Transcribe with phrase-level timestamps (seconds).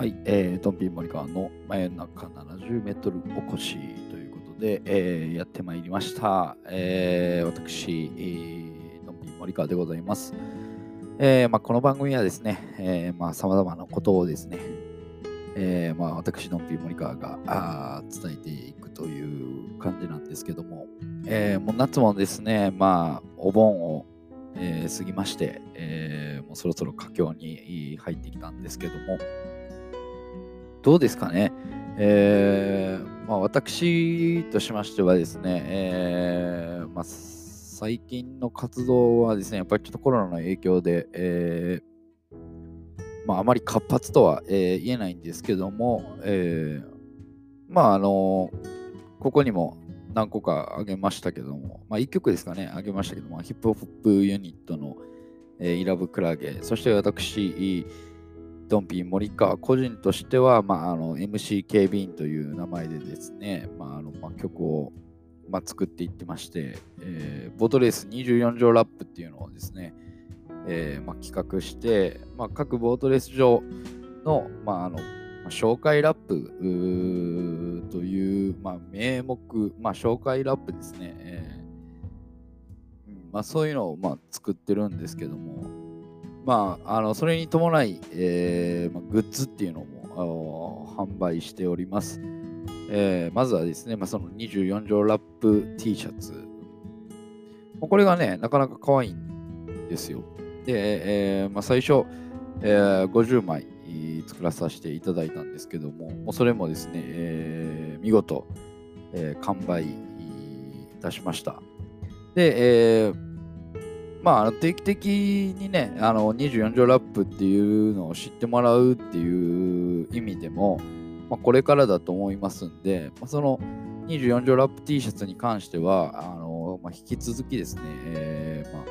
[0.00, 3.76] はい、えー、ドンピー森川の真夜中70メートルおこし
[4.10, 6.56] ということで、えー、やってまいりました。
[6.70, 10.32] えー、私、えー、ドンピー森川でございます。
[11.18, 14.56] えーまあ、この番組はですね、えーまあ、様々なことをですね、
[15.54, 20.86] えーまあ、私、ドンピー森川があ伝えていくという感じなんですけども、
[21.26, 24.06] えーもう夏もですね、まあ、お盆を、
[24.54, 29.18] えー過ぎまして、えーもうそろそろ佳境に入ってきたんですけども、
[30.82, 31.52] どうですかね、
[31.98, 42.36] えーまあ、私としましてはですね、えーまあ、最近の活動はですね、やっぱりちょっとコロナの影響で、えー
[43.26, 46.90] まあ、あまり活発とは、えー言えないんですけども、えー
[47.68, 48.50] まああの
[49.20, 49.76] ここにも
[50.14, 54.96] 何個かあげましたけども、まあ、1曲ですかね、あげましたけども、ヒップホップユニットの、
[55.58, 57.86] えーイラブクラゲ、そして私、
[58.70, 64.92] ドンピー森川個人としては、まあ、あの MC ビーンという名前でですね、まああのまあ、曲を、
[65.50, 69.92] まあ、作っていってまして、えーボートレース24条ラップっていうのをですね、
[70.66, 73.62] えーまあ、企画して、まあ、各ボートレース場
[74.24, 74.98] の,、まああの
[75.48, 76.52] 紹介ラップ
[77.90, 79.38] という、まあ、名目、
[79.80, 85.79] まあ、紹介ラップですね、えーまあ、そういうのを、まあ、作ってるんですけども、
[86.50, 92.20] まあ、あのそれに伴い、えーま、グッズっていうのも販売しております。
[92.90, 96.44] えーまずはですね、まあ、その24条ラップ T シャツ。
[97.80, 100.24] これがね、なかなか可愛いんですよ。
[100.66, 102.02] で、えーまあ、最初、
[102.62, 103.64] えー50枚
[104.26, 108.48] 作らさせていただいたんですけども、もうそれもですね、えー見事、
[109.12, 109.86] えー完売い
[111.00, 111.62] たしました。
[112.34, 113.29] で、えー
[114.22, 120.78] まあ、定期的にね、あの24条ラップっていうのを知ってもらうっていう意味でも、
[121.30, 123.58] まあ、これからだと思いますんで、まあ、その
[124.08, 128.84] 24条ラップ T シャツに関しては、あのまあ、引き続きですね、えーまあ、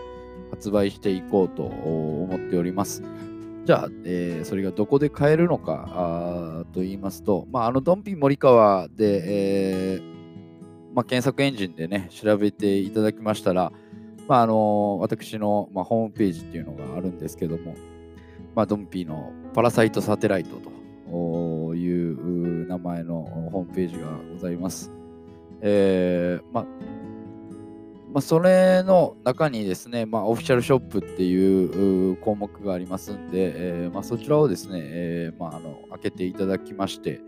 [0.52, 3.04] 発売していこうと思っております。
[3.66, 10.10] じゃあ、えーそれがどこで買えるのかと言いますと、まあ、あのドンピー森川で、えー
[10.96, 13.72] まあ、検索エンジンでね、調べていただきましたら、
[14.30, 17.74] まああの私の、まあ、ホームページっていうのがあるんですけども、
[18.56, 20.52] まあ、ドンピーのパラサイトサテライト
[21.10, 24.92] という名前のホームページがございます。
[25.62, 26.66] えーま
[28.14, 33.54] ま、それの中にですね、ま、オフィシャルショップっていう項目がありますんで、
[33.84, 37.20] えーま、そちらをですね、えーまあ、あの開けていただきまして、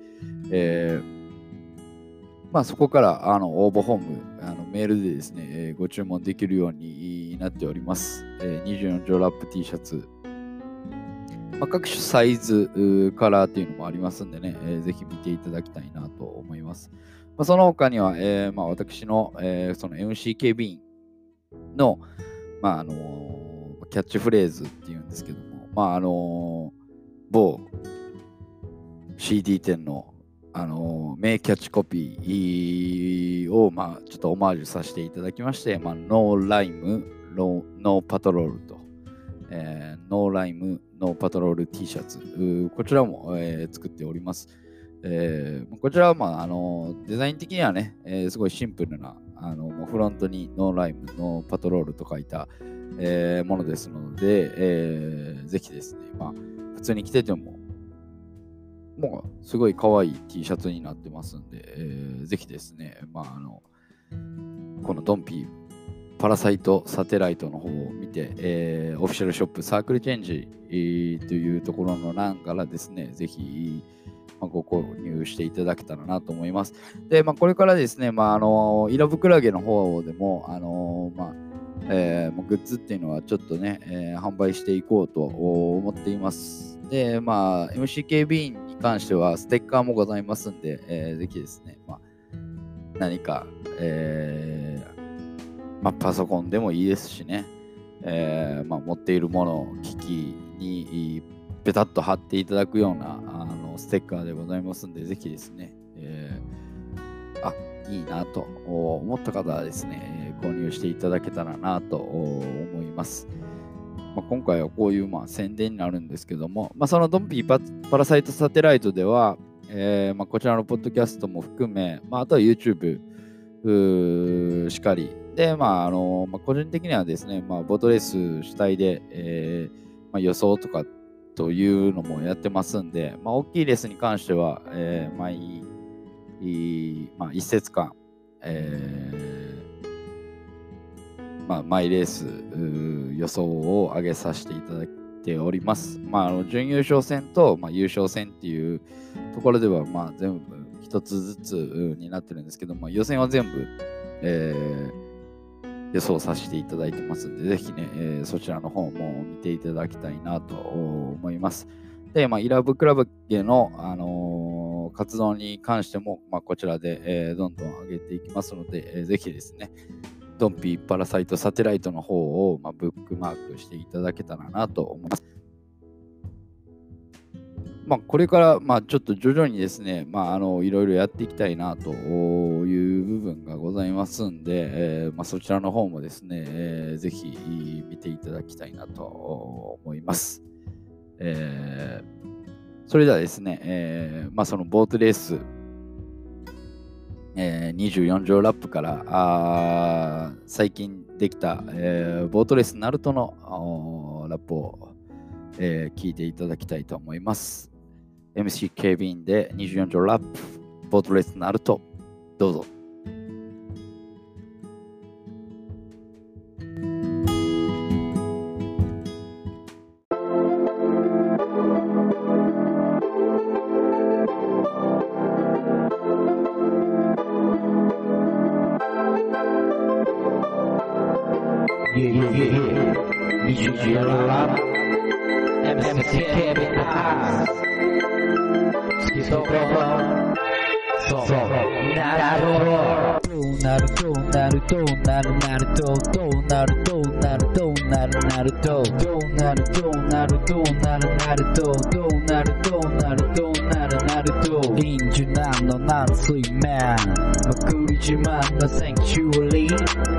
[0.51, 1.20] えー
[2.51, 8.25] まあ、そこからあの応募フォーム、あのメールでですね、えーご注文できるようになっております。
[8.41, 10.05] えー24条ラップ T シャツ、
[11.57, 16.91] まあ、各種サイズ、カラーっていうのもありますんでね、えーぜひ見ていただきたいなと思います。
[17.37, 21.99] まあ、その他には、えーまあ、私の,、えーその MC ビーンの、
[22.61, 23.31] まああのー
[23.91, 26.81] キャッチフレーズっていうんですけども、まああのー
[27.31, 27.61] 某
[29.17, 30.10] CD 店の、
[30.53, 37.05] あのー名キャッチコピーを、まあ、ちょっとオマージュさせていただきまして、まあ、 No Rhyme,
[37.35, 38.77] No Patrol と、
[39.49, 44.47] えーノーライム、ノーパトロール T シャツ、こちらも、えー作っております。
[45.03, 52.47] えーこちらは、まああのデザイン的にはね、えーすごいシンプルなあのフロントに No Rhyme, No Patrol と書いた、
[52.99, 56.33] えーものですので、えーぜひですね、まあ、
[56.75, 57.57] 普通に着てても、
[59.01, 63.61] もうすごい可愛い T シャツになってますんで、えーぜひですね、まあ、あの
[64.83, 65.47] このドンピー
[66.17, 73.83] パラサイトサテライトの方を見て、えーオフィシャルショップサークルチェンジ、えーというところの欄からですね、ぜひ、
[74.39, 76.73] まあ、ご購入していただけたらなと思います。
[77.09, 81.33] で、まあ、これからですね、まあ、あのイラブクラゲの方でも、あのまあ
[81.89, 86.79] えーグッズっていうのはちょっとね、えー販売していこうと思っています。
[86.91, 91.99] で、まあ、MCKB に関してはステッカーもございますんで、えーぜひですね、まあ、
[92.97, 93.45] 何か、
[93.79, 97.45] えーまあ、パソコンでもいいですしね、
[98.03, 100.01] えーまあ、持っているものを機器
[100.59, 101.23] に
[101.63, 107.53] ペタッと貼っていただくようなあのステッカーでございますんで、ぜひですね、えーあ、
[107.91, 112.43] いいなと思った方はですね、購入していただけたらなと思
[112.81, 113.27] います。
[114.15, 117.59] まあ、今回はこういうまあ宣伝になるんですけども、まあ、そのドンピーパ
[117.89, 119.37] パラサイトサテライトでは、
[119.69, 122.99] えーまあ、こちらのポッドキャストも含め、まあ、あとは YouTube
[123.63, 129.75] うしかり、で、まああのまあ、個人的にはですね、まあ、ボートレース主体で、えー
[130.11, 130.83] まあ、予想とか
[131.35, 135.63] というのもやってますんで、まあ、大きいレースに関しては、えー、毎、
[137.17, 137.93] まあ、一節間、
[138.41, 139.40] えー
[141.47, 142.25] まあ、マイレース
[143.17, 144.87] 予想を上げさせていただい
[145.23, 145.99] ております。
[145.99, 148.81] まあ、あの準優勝戦と、まあ、優勝戦っていう
[149.33, 151.53] ところでは、まあ、全部一つずつ
[151.97, 153.67] になってるんですけど、まあ、予選は全部、
[154.21, 161.67] えー、予想させていただいてますんで、ぜひね、えー、そちらの方も見ていただきたいなと思います。
[162.13, 169.71] で、まあ、イラブクラブへの、あのー、活動に関しても、まあ、こちらで、えー、どんどん上げていきますので、えー、ぜひですね、
[170.41, 175.23] ドンピーパラサイトサテライトの方を、まあ、ブックマークしていただけたらなと思います。
[177.85, 187.37] まあ、これから、まあ、ちょっと徐々にですね、まあ、あのいろいろやっていきたいなという部分がございますんで、えーまあ、そちらの方もですね、えー、ぜひ
[187.87, 189.03] 見ていただきたいなと
[189.83, 190.41] 思います。
[191.19, 195.37] えー、それではですね、えーまあ、そのボートレース、
[197.35, 204.95] えー、24条ラップからあ最近できた、えー、ボートレースナルトのラップを、
[205.57, 207.71] えー、聞いていただきたいと思います。
[208.35, 210.39] MC 警備員で24条ラップ、
[210.89, 211.81] ボートレースナルト、
[212.37, 212.80] どうぞ。
[233.61, 234.57] You're up.
[235.63, 237.47] MCK in the house.
[241.21, 241.27] う。
[241.27, 241.39] そう。
[241.95, 243.21] なるほど。
[243.39, 253.33] うなるどうなるどうなるなるどどうなるどうなるどうなるどうどうなるどうなるどうなるなるどどうなるどうなる
[253.69, 254.97] なるなるどう臨
[255.33, 255.77] なの
[256.15, 256.79] 水面
[257.45, 260.10] まり自慢のセンチュアリー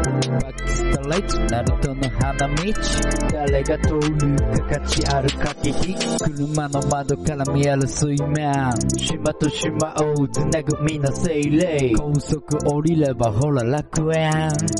[1.08, 2.54] ライトナルトの花道
[3.32, 14.30] 誰が通るか価値ある駆け引き車の窓から見える水面島と島をつなぐみな精霊高速降りればほら楽園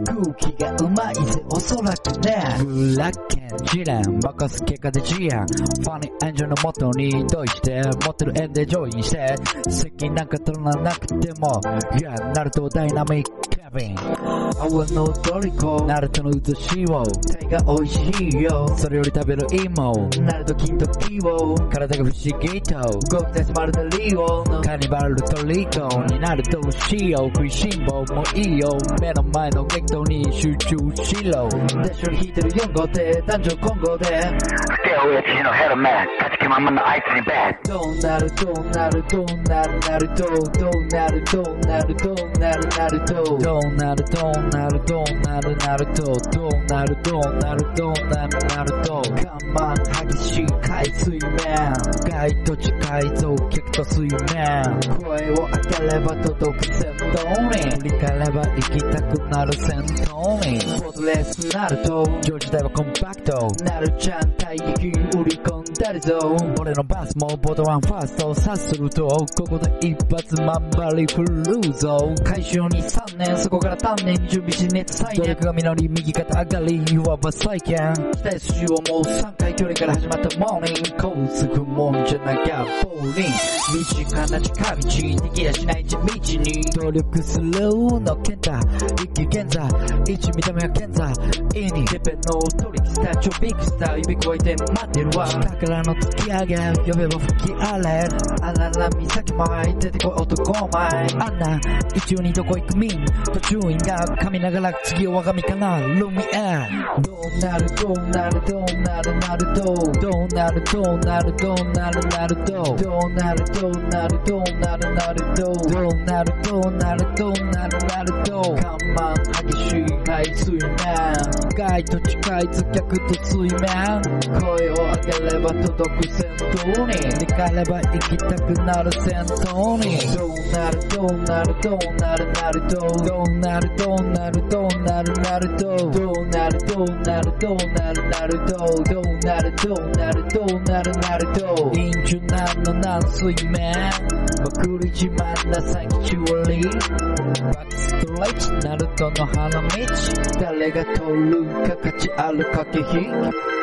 [0.04, 9.36] 空気がうまいぜおそらくねブラッケン試練任す結果で治安ファニーエンジョンのもとにどうして持ってる縁でジョインして
[9.70, 11.60] 責任なんか取らなくても
[11.98, 17.02] いやナルトダイナミックビン泡の虜ナルトの写しを
[17.40, 18.68] 手が美味しいよ。
[18.76, 20.08] それより食べる芋。
[20.20, 21.54] ナルト金とピを。
[21.70, 22.78] 体が不思議と
[23.10, 28.76] ごくてスマルタリオカニバルトリコになるとしよう食いしん坊もいいよ。
[29.00, 31.48] 目の前の激闘に集中しろ。
[31.82, 33.22] でしょに引いてる4号艇。
[33.26, 34.04] 男女混合で。
[34.04, 37.62] ステ親父のヘルメット勝ち気ままのあいつにベッ。
[37.68, 49.02] どうなるどうなるどうなるなるどうどうなるどうなるどうなるなるどううなるどうなるどうなるなるとどうなるどうなるどうなるなると
[49.54, 51.20] 看板激しい海水面
[52.10, 54.10] 街と地改造客と水面
[54.98, 66.18] 声を当てれば届く戦闘に振り返れば行きたくなる戦闘にボートレースなると常時代はコンパクトなるちゃん体撃売り込んるぞ
[66.58, 83.32] 俺のバスもボートワンファーストさっするとここで一発まんばり振るぞ回収に3年そこから丹念に準備し熱再努力が実り右肩上がりいわば再建期待筋をもう3回距離から始まったモーニング高速もんじゃなきゃボーリン
[83.78, 88.52] 身近な近道できやしない地道に努力するの健太
[89.02, 89.68] 一気現在
[90.08, 91.12] 一見た目は健在
[91.54, 95.26] 意にてっぺんの取引スター超ビッグスター指くわえて待ってるわ。
[95.26, 96.56] 下からの突き上げ
[96.90, 98.08] 呼べば吹き荒れ。
[98.42, 101.60] あらら岬前出てこい男前あんな
[101.94, 106.92] 一応にどこ行くみん途中員が噛みながら次は我が身かなルミエ。
[107.00, 120.68] どうなるどうなるどうなるなるどうどうなるどうなるどうなるなるどうどうなるどうなるどうなるなるどうどうなるどうなるどうなるなるどう看板激しい海水面
[121.56, 124.02] 外と近い図客と水面
[124.40, 126.92] 声を上げれば届く戦闘に
[127.26, 143.72] 逃がれば行きたくなる戦闘にどうなるどうなるどうなるなるどうどうなるどうなるどうなるなるどうどうなるどうなるどうなるなるどうどうなるどうなるどうなるなるどう陰樹南の南水面
[144.38, 149.68] まくり自慢なサンキュアリーバックストライトナルトの花道
[150.40, 153.61] 誰が通るか価値ある駆け引き